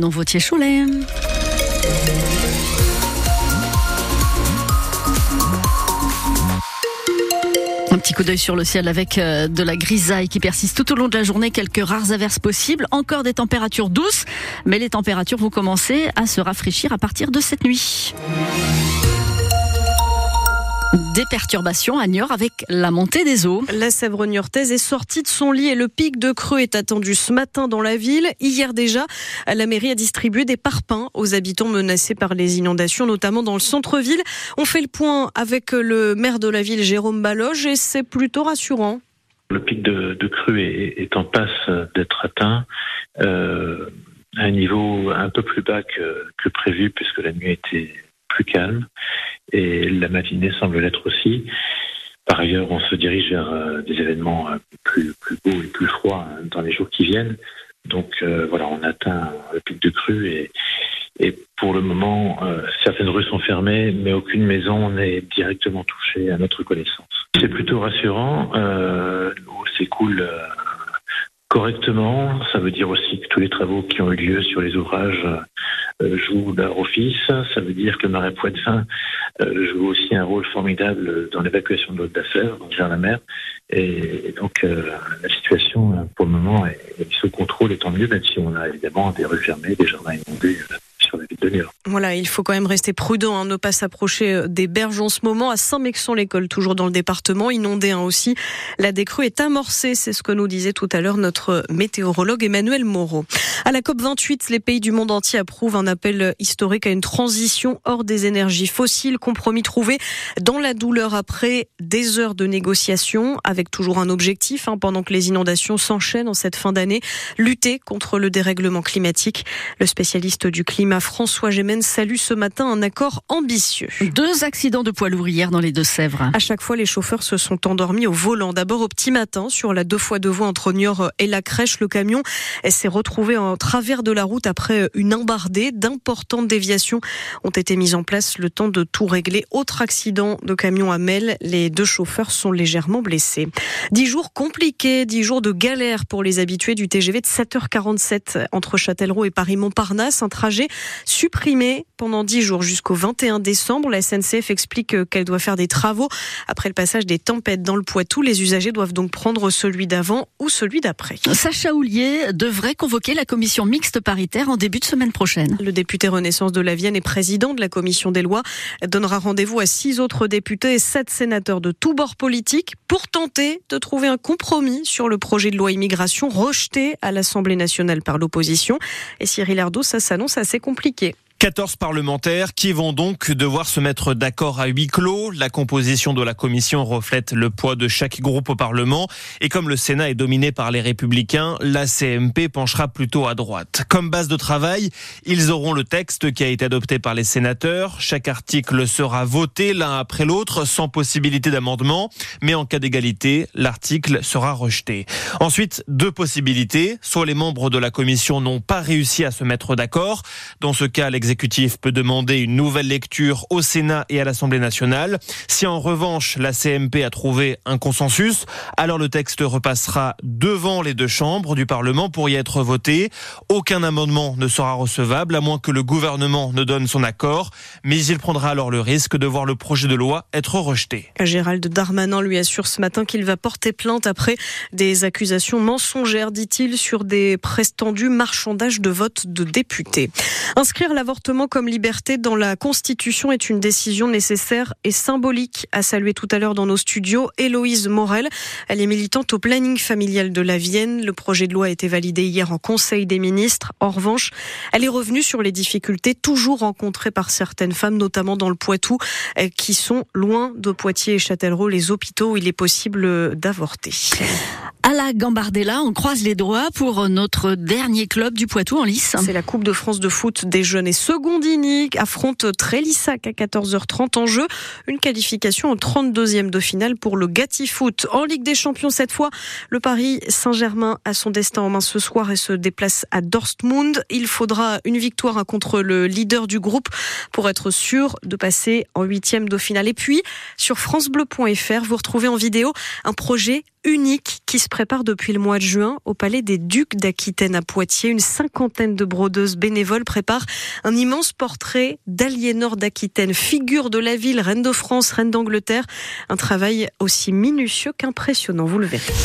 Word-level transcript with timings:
Non, 0.00 0.08
Vautier-Cholet. 0.08 0.80
Un 7.92 7.98
petit 7.98 8.12
coup 8.12 8.24
d'œil 8.24 8.36
sur 8.36 8.56
le 8.56 8.64
ciel 8.64 8.88
avec 8.88 9.18
euh, 9.18 9.46
de 9.46 9.62
la 9.62 9.76
grisaille 9.76 10.28
qui 10.28 10.40
persiste 10.40 10.76
tout 10.76 10.92
au 10.92 10.96
long 10.96 11.06
de 11.06 11.16
la 11.16 11.22
journée, 11.22 11.52
quelques 11.52 11.86
rares 11.86 12.10
averses 12.10 12.40
possibles, 12.40 12.88
encore 12.90 13.22
des 13.22 13.34
températures 13.34 13.88
douces, 13.88 14.24
mais 14.64 14.80
les 14.80 14.90
températures 14.90 15.38
vont 15.38 15.50
commencer 15.50 16.08
à 16.16 16.26
se 16.26 16.40
rafraîchir 16.40 16.92
à 16.92 16.98
partir 16.98 17.30
de 17.30 17.38
cette 17.38 17.62
nuit. 17.62 18.14
Des 20.94 21.24
perturbations 21.28 21.98
à 21.98 22.06
Niort 22.06 22.30
avec 22.30 22.52
la 22.68 22.92
montée 22.92 23.24
des 23.24 23.46
eaux. 23.46 23.64
La 23.72 23.90
Sèvre 23.90 24.26
niortaise 24.26 24.70
est 24.70 24.78
sortie 24.78 25.24
de 25.24 25.26
son 25.26 25.50
lit 25.50 25.66
et 25.66 25.74
le 25.74 25.88
pic 25.88 26.20
de 26.20 26.30
creux 26.30 26.60
est 26.60 26.76
attendu 26.76 27.16
ce 27.16 27.32
matin 27.32 27.66
dans 27.66 27.82
la 27.82 27.96
ville. 27.96 28.28
Hier 28.38 28.72
déjà, 28.74 29.04
la 29.52 29.66
mairie 29.66 29.90
a 29.90 29.96
distribué 29.96 30.44
des 30.44 30.56
parpaings 30.56 31.08
aux 31.12 31.34
habitants 31.34 31.66
menacés 31.66 32.14
par 32.14 32.34
les 32.34 32.58
inondations, 32.58 33.06
notamment 33.06 33.42
dans 33.42 33.54
le 33.54 33.60
centre-ville. 33.60 34.22
On 34.56 34.64
fait 34.64 34.82
le 34.82 34.86
point 34.86 35.32
avec 35.34 35.72
le 35.72 36.14
maire 36.14 36.38
de 36.38 36.48
la 36.48 36.62
ville, 36.62 36.84
Jérôme 36.84 37.22
Baloge, 37.22 37.66
et 37.66 37.74
c'est 37.74 38.04
plutôt 38.04 38.44
rassurant. 38.44 39.00
Le 39.50 39.60
pic 39.60 39.82
de, 39.82 40.14
de 40.14 40.28
crue 40.28 40.62
est, 40.62 41.02
est, 41.02 41.16
en 41.16 41.24
passe 41.24 41.68
d'être 41.96 42.24
atteint. 42.24 42.66
Euh, 43.20 43.90
à 44.36 44.42
un 44.42 44.50
niveau 44.52 45.10
un 45.10 45.28
peu 45.30 45.42
plus 45.42 45.62
bas 45.62 45.82
que, 45.82 46.26
que 46.38 46.48
prévu 46.50 46.90
puisque 46.90 47.18
la 47.18 47.32
nuit 47.32 47.52
était 47.52 47.92
plus 48.28 48.44
calme 48.44 48.86
et 49.52 49.88
la 49.88 50.08
matinée 50.08 50.52
semble 50.58 50.80
l'être 50.80 51.06
aussi. 51.06 51.46
Par 52.26 52.40
ailleurs, 52.40 52.70
on 52.70 52.80
se 52.80 52.94
dirige 52.94 53.30
vers 53.30 53.52
euh, 53.52 53.82
des 53.82 53.94
événements 53.94 54.48
euh, 54.48 54.56
plus, 54.82 55.14
beaux 55.44 55.62
et 55.62 55.66
plus 55.66 55.86
froids 55.86 56.26
hein, 56.30 56.42
dans 56.50 56.62
les 56.62 56.72
jours 56.72 56.88
qui 56.88 57.04
viennent. 57.04 57.36
Donc 57.86 58.10
euh, 58.22 58.46
voilà, 58.48 58.66
on 58.66 58.82
atteint 58.82 59.30
le 59.52 59.60
pic 59.60 59.80
de 59.82 59.90
crue 59.90 60.28
et, 60.28 60.50
pour 61.56 61.74
le 61.74 61.80
moment, 61.80 62.40
certaines 62.82 63.08
rues 63.08 63.22
sont 63.22 63.38
fermées, 63.38 63.92
mais 63.92 64.12
aucune 64.12 64.44
maison 64.44 64.90
n'est 64.90 65.20
directement 65.20 65.84
touchée 65.84 66.32
à 66.32 66.38
notre 66.38 66.64
connaissance. 66.64 67.06
C'est 67.40 67.48
plutôt 67.48 67.78
rassurant. 67.78 68.50
L'eau 68.52 69.64
s'écoule 69.78 70.28
correctement. 71.46 72.40
Ça 72.52 72.58
veut 72.58 72.72
dire 72.72 72.88
aussi 72.88 73.20
que 73.20 73.28
tous 73.28 73.38
les 73.38 73.48
travaux 73.48 73.82
qui 73.84 74.02
ont 74.02 74.10
eu 74.10 74.16
lieu 74.16 74.42
sur 74.42 74.60
les 74.60 74.74
ouvrages 74.74 75.24
jouent 76.00 76.52
leur 76.56 76.76
office. 76.80 77.16
Ça 77.28 77.60
veut 77.60 77.74
dire 77.74 77.96
que 77.98 78.08
marais 78.08 78.34
Poitevin 78.34 78.84
euh, 79.40 79.72
joue 79.72 79.88
aussi 79.88 80.14
un 80.14 80.24
rôle 80.24 80.44
formidable 80.46 81.28
dans 81.30 81.42
l'évacuation 81.42 81.92
de 81.92 81.98
l'eau 81.98 82.08
Sèvre 82.32 82.68
vers 82.76 82.88
la 82.88 82.96
mer. 82.96 83.18
Et, 83.70 84.32
donc 84.36 84.62
euh, 84.62 84.90
la 85.22 85.28
situation 85.28 86.08
pour 86.14 86.26
le 86.26 86.32
moment 86.32 86.66
est 86.66 87.12
sous 87.12 87.30
contrôle 87.30 87.72
et 87.72 87.78
tant 87.78 87.90
mieux, 87.90 88.06
même 88.06 88.22
si 88.22 88.38
on 88.38 88.54
a 88.54 88.68
évidemment 88.68 89.10
des 89.10 89.24
rues 89.24 89.38
fermées, 89.38 89.74
des 89.74 89.86
jardins 89.86 90.14
inondés 90.14 90.56
Voilà, 91.86 92.14
il 92.14 92.26
faut 92.26 92.42
quand 92.42 92.52
même 92.52 92.66
rester 92.66 92.92
prudent, 92.92 93.36
hein, 93.36 93.44
ne 93.44 93.56
pas 93.56 93.72
s'approcher 93.72 94.44
des 94.48 94.66
berges 94.66 95.00
en 95.00 95.08
ce 95.08 95.20
moment. 95.22 95.50
À 95.50 95.56
Saint-Mexon-l'École, 95.56 96.48
toujours 96.48 96.74
dans 96.74 96.86
le 96.86 96.92
département, 96.92 97.50
inondé 97.50 97.90
hein, 97.90 98.00
aussi. 98.00 98.34
La 98.78 98.92
décrue 98.92 99.26
est 99.26 99.40
amorcée, 99.40 99.94
c'est 99.94 100.12
ce 100.12 100.22
que 100.22 100.32
nous 100.32 100.48
disait 100.48 100.72
tout 100.72 100.88
à 100.92 101.00
l'heure 101.00 101.16
notre 101.16 101.64
météorologue 101.70 102.44
Emmanuel 102.44 102.84
Moreau. 102.84 103.24
À 103.64 103.72
la 103.72 103.80
COP28, 103.80 104.50
les 104.50 104.60
pays 104.60 104.80
du 104.80 104.92
monde 104.92 105.10
entier 105.10 105.38
approuvent 105.38 105.76
un 105.76 105.86
appel 105.86 106.34
historique 106.38 106.86
à 106.86 106.90
une 106.90 107.00
transition 107.00 107.80
hors 107.84 108.04
des 108.04 108.26
énergies 108.26 108.66
fossiles, 108.66 109.18
compromis 109.18 109.62
trouvé 109.62 109.98
dans 110.40 110.58
la 110.58 110.74
douleur 110.74 111.14
après 111.14 111.68
des 111.80 112.18
heures 112.18 112.34
de 112.34 112.46
négociations, 112.46 113.38
avec 113.44 113.70
toujours 113.70 113.98
un 113.98 114.10
objectif, 114.10 114.68
hein, 114.68 114.78
pendant 114.78 115.02
que 115.02 115.12
les 115.12 115.28
inondations 115.28 115.76
s'enchaînent 115.76 116.28
en 116.28 116.34
cette 116.34 116.56
fin 116.56 116.72
d'année, 116.72 117.00
lutter 117.38 117.78
contre 117.78 118.18
le 118.18 118.30
dérèglement 118.30 118.82
climatique. 118.82 119.44
Le 119.80 119.86
spécialiste 119.86 120.46
du 120.46 120.64
climat 120.64 121.00
François 121.34 121.50
Gémen 121.50 121.82
salue 121.82 122.14
ce 122.14 122.32
matin 122.32 122.64
un 122.64 122.80
accord 122.80 123.24
ambitieux. 123.28 123.88
Deux 124.00 124.44
accidents 124.44 124.84
de 124.84 124.92
poids 124.92 125.08
lourds 125.08 125.26
hier 125.26 125.50
dans 125.50 125.58
les 125.58 125.72
Deux-Sèvres. 125.72 126.30
À 126.32 126.38
chaque 126.38 126.60
fois, 126.62 126.76
les 126.76 126.86
chauffeurs 126.86 127.24
se 127.24 127.36
sont 127.38 127.66
endormis 127.66 128.06
au 128.06 128.12
volant. 128.12 128.52
D'abord 128.52 128.82
au 128.82 128.86
petit 128.86 129.10
matin, 129.10 129.48
sur 129.48 129.74
la 129.74 129.82
deux 129.82 129.98
fois 129.98 130.20
deux 130.20 130.28
voies 130.28 130.46
entre 130.46 130.72
Niort 130.72 131.10
et 131.18 131.26
la 131.26 131.42
crèche, 131.42 131.80
le 131.80 131.88
camion 131.88 132.22
s'est 132.68 132.86
retrouvé 132.86 133.36
en 133.36 133.56
travers 133.56 134.04
de 134.04 134.12
la 134.12 134.22
route 134.22 134.46
après 134.46 134.88
une 134.94 135.12
embardée. 135.12 135.72
D'importantes 135.72 136.46
déviations 136.46 137.00
ont 137.42 137.50
été 137.50 137.74
mises 137.74 137.96
en 137.96 138.04
place 138.04 138.38
le 138.38 138.48
temps 138.48 138.68
de 138.68 138.84
tout 138.84 139.06
régler. 139.06 139.44
Autre 139.50 139.82
accident 139.82 140.38
de 140.44 140.54
camion 140.54 140.92
à 140.92 140.98
Mel, 140.98 141.36
les 141.40 141.68
deux 141.68 141.84
chauffeurs 141.84 142.30
sont 142.30 142.52
légèrement 142.52 143.02
blessés. 143.02 143.48
Dix 143.90 144.06
jours 144.06 144.32
compliqués, 144.32 145.04
dix 145.04 145.24
jours 145.24 145.42
de 145.42 145.50
galère 145.50 146.06
pour 146.06 146.22
les 146.22 146.38
habitués 146.38 146.76
du 146.76 146.88
TGV 146.88 147.22
de 147.22 147.26
7h47 147.26 148.46
entre 148.52 148.76
Châtellerault 148.76 149.24
et 149.24 149.32
Paris-Montparnasse. 149.32 150.22
Un 150.22 150.28
trajet 150.28 150.68
supprimé 151.14 151.86
pendant 151.96 152.24
dix 152.24 152.42
jours 152.42 152.62
jusqu'au 152.62 152.94
21 152.94 153.38
décembre. 153.38 153.88
La 153.88 154.02
SNCF 154.02 154.50
explique 154.50 155.08
qu'elle 155.08 155.24
doit 155.24 155.38
faire 155.38 155.56
des 155.56 155.68
travaux. 155.68 156.08
Après 156.48 156.68
le 156.68 156.74
passage 156.74 157.06
des 157.06 157.18
tempêtes 157.18 157.62
dans 157.62 157.76
le 157.76 157.82
Poitou, 157.82 158.20
les 158.20 158.42
usagers 158.42 158.72
doivent 158.72 158.92
donc 158.92 159.12
prendre 159.12 159.48
celui 159.50 159.86
d'avant 159.86 160.26
ou 160.40 160.48
celui 160.48 160.80
d'après. 160.80 161.16
Sacha 161.32 161.72
Houlier 161.72 162.32
devrait 162.32 162.74
convoquer 162.74 163.14
la 163.14 163.24
commission 163.24 163.64
mixte 163.64 164.00
paritaire 164.00 164.48
en 164.48 164.56
début 164.56 164.80
de 164.80 164.84
semaine 164.84 165.12
prochaine. 165.12 165.56
Le 165.60 165.72
député 165.72 166.08
Renaissance 166.08 166.52
de 166.52 166.60
la 166.60 166.74
Vienne 166.74 166.96
et 166.96 167.00
président 167.00 167.54
de 167.54 167.60
la 167.60 167.68
commission 167.68 168.10
des 168.10 168.22
lois 168.22 168.42
donnera 168.86 169.18
rendez-vous 169.18 169.60
à 169.60 169.66
six 169.66 170.00
autres 170.00 170.26
députés 170.26 170.74
et 170.74 170.78
sept 170.80 171.10
sénateurs 171.10 171.60
de 171.60 171.70
tous 171.70 171.94
bords 171.94 172.16
politiques 172.16 172.74
pour 172.88 173.06
tenter 173.06 173.62
de 173.68 173.78
trouver 173.78 174.08
un 174.08 174.16
compromis 174.16 174.84
sur 174.84 175.08
le 175.08 175.18
projet 175.18 175.50
de 175.50 175.56
loi 175.56 175.70
immigration 175.70 176.28
rejeté 176.28 176.96
à 177.02 177.12
l'Assemblée 177.12 177.56
nationale 177.56 178.02
par 178.02 178.18
l'opposition. 178.18 178.78
Et 179.20 179.26
Cyril 179.26 179.60
Ardo, 179.60 179.82
ça 179.82 180.00
s'annonce 180.00 180.38
assez 180.38 180.58
compliqué. 180.58 181.13
14 181.40 181.76
parlementaires 181.76 182.54
qui 182.54 182.72
vont 182.72 182.94
donc 182.94 183.30
devoir 183.30 183.66
se 183.66 183.78
mettre 183.78 184.14
d'accord 184.14 184.60
à 184.60 184.66
huis 184.66 184.86
clos. 184.86 185.30
La 185.30 185.50
composition 185.50 186.14
de 186.14 186.22
la 186.22 186.32
commission 186.32 186.84
reflète 186.86 187.32
le 187.32 187.50
poids 187.50 187.76
de 187.76 187.86
chaque 187.86 188.20
groupe 188.20 188.48
au 188.48 188.56
Parlement. 188.56 189.08
Et 189.42 189.50
comme 189.50 189.68
le 189.68 189.76
Sénat 189.76 190.08
est 190.08 190.14
dominé 190.14 190.52
par 190.52 190.70
les 190.70 190.80
républicains, 190.80 191.56
la 191.60 191.86
CMP 191.86 192.48
penchera 192.48 192.88
plutôt 192.88 193.26
à 193.26 193.34
droite. 193.34 193.84
Comme 193.90 194.08
base 194.08 194.28
de 194.28 194.36
travail, 194.36 194.88
ils 195.26 195.50
auront 195.50 195.74
le 195.74 195.84
texte 195.84 196.32
qui 196.32 196.44
a 196.44 196.48
été 196.48 196.64
adopté 196.64 196.98
par 196.98 197.12
les 197.12 197.24
sénateurs. 197.24 198.00
Chaque 198.00 198.28
article 198.28 198.88
sera 198.88 199.26
voté 199.26 199.74
l'un 199.74 199.98
après 199.98 200.24
l'autre 200.24 200.64
sans 200.64 200.88
possibilité 200.88 201.50
d'amendement. 201.50 202.10
Mais 202.42 202.54
en 202.54 202.64
cas 202.64 202.78
d'égalité, 202.78 203.48
l'article 203.54 204.24
sera 204.24 204.52
rejeté. 204.52 205.04
Ensuite, 205.40 205.84
deux 205.88 206.12
possibilités. 206.12 206.96
Soit 207.02 207.26
les 207.26 207.34
membres 207.34 207.68
de 207.68 207.76
la 207.76 207.90
commission 207.90 208.40
n'ont 208.40 208.60
pas 208.60 208.80
réussi 208.80 209.26
à 209.26 209.30
se 209.30 209.44
mettre 209.44 209.76
d'accord. 209.76 210.22
Dans 210.60 210.72
ce 210.72 210.84
cas, 210.84 211.10
l'exécutif 211.24 211.78
peut 211.78 211.90
demander 211.90 212.36
une 212.40 212.54
nouvelle 212.54 212.88
lecture 212.88 213.46
au 213.48 213.62
Sénat 213.62 214.04
et 214.10 214.20
à 214.20 214.24
l'Assemblée 214.24 214.58
nationale. 214.58 215.18
Si 215.48 215.66
en 215.66 215.80
revanche 215.80 216.36
la 216.36 216.52
CMP 216.52 217.02
a 217.02 217.08
trouvé 217.08 217.56
un 217.64 217.78
consensus, 217.78 218.44
alors 218.76 218.98
le 218.98 219.08
texte 219.08 219.40
repassera 219.40 220.16
devant 220.22 220.82
les 220.82 220.92
deux 220.92 221.08
chambres 221.08 221.54
du 221.54 221.64
Parlement 221.64 222.10
pour 222.10 222.28
y 222.28 222.34
être 222.34 222.62
voté. 222.62 223.08
Aucun 223.48 223.82
amendement 223.84 224.34
ne 224.36 224.48
sera 224.48 224.74
recevable 224.74 225.34
à 225.34 225.40
moins 225.40 225.58
que 225.58 225.70
le 225.70 225.82
gouvernement 225.82 226.52
ne 226.52 226.62
donne 226.62 226.86
son 226.86 227.02
accord, 227.02 227.52
mais 227.84 228.04
il 228.04 228.18
prendra 228.18 228.50
alors 228.50 228.70
le 228.70 228.82
risque 228.82 229.16
de 229.16 229.26
voir 229.26 229.46
le 229.46 229.56
projet 229.56 229.88
de 229.88 229.94
loi 229.94 230.26
être 230.34 230.56
rejeté. 230.56 231.10
Gérald 231.18 231.66
Darmanin 231.66 232.20
lui 232.20 232.36
assure 232.36 232.66
ce 232.66 232.82
matin 232.82 233.06
qu'il 233.06 233.24
va 233.24 233.38
porter 233.38 233.72
plainte 233.72 234.06
après 234.06 234.36
des 234.74 235.04
accusations 235.04 235.58
mensongères, 235.58 236.32
dit-il, 236.32 236.76
sur 236.76 237.02
des 237.02 237.38
prétendus 237.38 238.10
marchandages 238.10 238.82
de 238.82 238.90
vote 238.90 239.22
de 239.26 239.44
députés. 239.44 240.10
Inscrire 240.56 240.92
l'avortement 240.92 241.13
comme 241.50 241.68
liberté 241.68 242.18
dans 242.18 242.36
la 242.36 242.56
Constitution 242.56 243.32
est 243.32 243.48
une 243.48 243.60
décision 243.60 244.08
nécessaire 244.08 244.74
et 244.84 244.90
symbolique, 244.90 245.66
a 245.72 245.82
salué 245.82 246.14
tout 246.14 246.28
à 246.30 246.38
l'heure 246.38 246.54
dans 246.54 246.66
nos 246.66 246.76
studios 246.76 247.30
Héloïse 247.38 247.88
Morel. 247.88 248.28
Elle 248.68 248.80
est 248.80 248.86
militante 248.86 249.32
au 249.32 249.38
planning 249.38 249.78
familial 249.78 250.32
de 250.32 250.40
la 250.40 250.58
Vienne. 250.58 251.04
Le 251.04 251.12
projet 251.12 251.46
de 251.46 251.54
loi 251.54 251.66
a 251.66 251.68
été 251.68 251.88
validé 251.88 252.24
hier 252.24 252.52
en 252.52 252.58
Conseil 252.58 253.06
des 253.06 253.18
ministres. 253.18 253.72
En 253.80 253.90
revanche, 253.90 254.30
elle 254.72 254.84
est 254.84 254.88
revenue 254.88 255.22
sur 255.22 255.42
les 255.42 255.52
difficultés 255.52 256.14
toujours 256.14 256.60
rencontrées 256.60 257.10
par 257.10 257.30
certaines 257.30 257.72
femmes, 257.72 257.96
notamment 257.96 258.36
dans 258.36 258.48
le 258.48 258.56
Poitou, 258.56 258.98
euh, 259.38 259.48
qui 259.48 259.74
sont 259.74 260.04
loin 260.14 260.52
de 260.56 260.72
Poitiers 260.72 261.14
et 261.14 261.18
Châtellerault, 261.18 261.68
les 261.68 261.90
hôpitaux 261.90 262.32
où 262.32 262.36
il 262.36 262.48
est 262.48 262.52
possible 262.52 263.36
d'avorter. 263.36 263.92
Gambardella, 265.12 265.82
on 265.82 265.92
croise 265.92 266.22
les 266.22 266.34
doigts 266.34 266.68
pour 266.74 267.08
notre 267.08 267.54
dernier 267.54 268.06
club 268.06 268.34
du 268.34 268.46
Poitou 268.46 268.78
en 268.78 268.84
lice. 268.84 269.16
C'est 269.22 269.32
la 269.32 269.42
Coupe 269.42 269.64
de 269.64 269.72
France 269.72 270.00
de 270.00 270.08
foot 270.08 270.46
des 270.46 270.64
jeunes 270.64 270.86
et 270.86 270.92
Secondini 270.92 271.90
affronte 271.98 272.46
Trélissac 272.56 273.26
à 273.26 273.30
14h30 273.30 274.18
en 274.18 274.26
jeu. 274.26 274.46
Une 274.86 274.98
qualification 274.98 275.70
au 275.70 275.76
32e 275.76 276.48
de 276.48 276.60
finale 276.60 276.96
pour 276.96 277.16
le 277.16 277.26
Gatti 277.26 277.66
Foot. 277.66 278.06
En 278.12 278.24
Ligue 278.24 278.42
des 278.42 278.54
Champions 278.54 278.90
cette 278.90 279.12
fois, 279.12 279.30
le 279.68 279.80
Paris 279.80 280.20
Saint-Germain 280.28 280.98
a 281.04 281.12
son 281.12 281.30
destin 281.30 281.62
en 281.62 281.70
main 281.70 281.80
ce 281.80 281.98
soir 281.98 282.30
et 282.30 282.36
se 282.36 282.52
déplace 282.52 283.04
à 283.10 283.20
Dortmund. 283.20 284.04
Il 284.10 284.26
faudra 284.26 284.78
une 284.84 284.96
victoire 284.96 285.44
contre 285.44 285.82
le 285.82 286.06
leader 286.06 286.46
du 286.46 286.60
groupe 286.60 286.88
pour 287.32 287.48
être 287.48 287.70
sûr 287.70 288.16
de 288.22 288.36
passer 288.36 288.86
en 288.94 289.02
huitième 289.02 289.48
de 289.48 289.58
finale. 289.58 289.88
Et 289.88 289.94
puis, 289.94 290.22
sur 290.56 290.78
francebleu.fr, 290.78 291.84
vous 291.84 291.96
retrouvez 291.96 292.28
en 292.28 292.36
vidéo 292.36 292.72
un 293.04 293.12
projet 293.12 293.64
unique 293.84 294.40
qui 294.46 294.58
se 294.58 294.68
prépare 294.68 295.04
depuis 295.04 295.32
le 295.32 295.38
mois 295.38 295.58
de 295.58 295.64
juin 295.64 295.98
au 296.04 296.14
Palais 296.14 296.42
des 296.42 296.58
Ducs 296.58 296.96
d'Aquitaine 296.96 297.54
à 297.54 297.62
Poitiers. 297.62 298.10
Une 298.10 298.20
cinquantaine 298.20 298.96
de 298.96 299.04
brodeuses 299.04 299.56
bénévoles 299.56 300.04
préparent 300.04 300.46
un 300.84 300.94
immense 300.96 301.32
portrait 301.32 301.98
d'Aliénor 302.06 302.76
d'Aquitaine, 302.76 303.34
figure 303.34 303.90
de 303.90 303.98
la 303.98 304.16
ville, 304.16 304.40
reine 304.40 304.62
de 304.62 304.72
France, 304.72 305.12
reine 305.12 305.30
d'Angleterre. 305.30 305.84
Un 306.28 306.36
travail 306.36 306.88
aussi 307.00 307.32
minutieux 307.32 307.92
qu'impressionnant, 307.96 308.64
vous 308.64 308.78
le 308.78 308.86
verrez. 308.86 309.12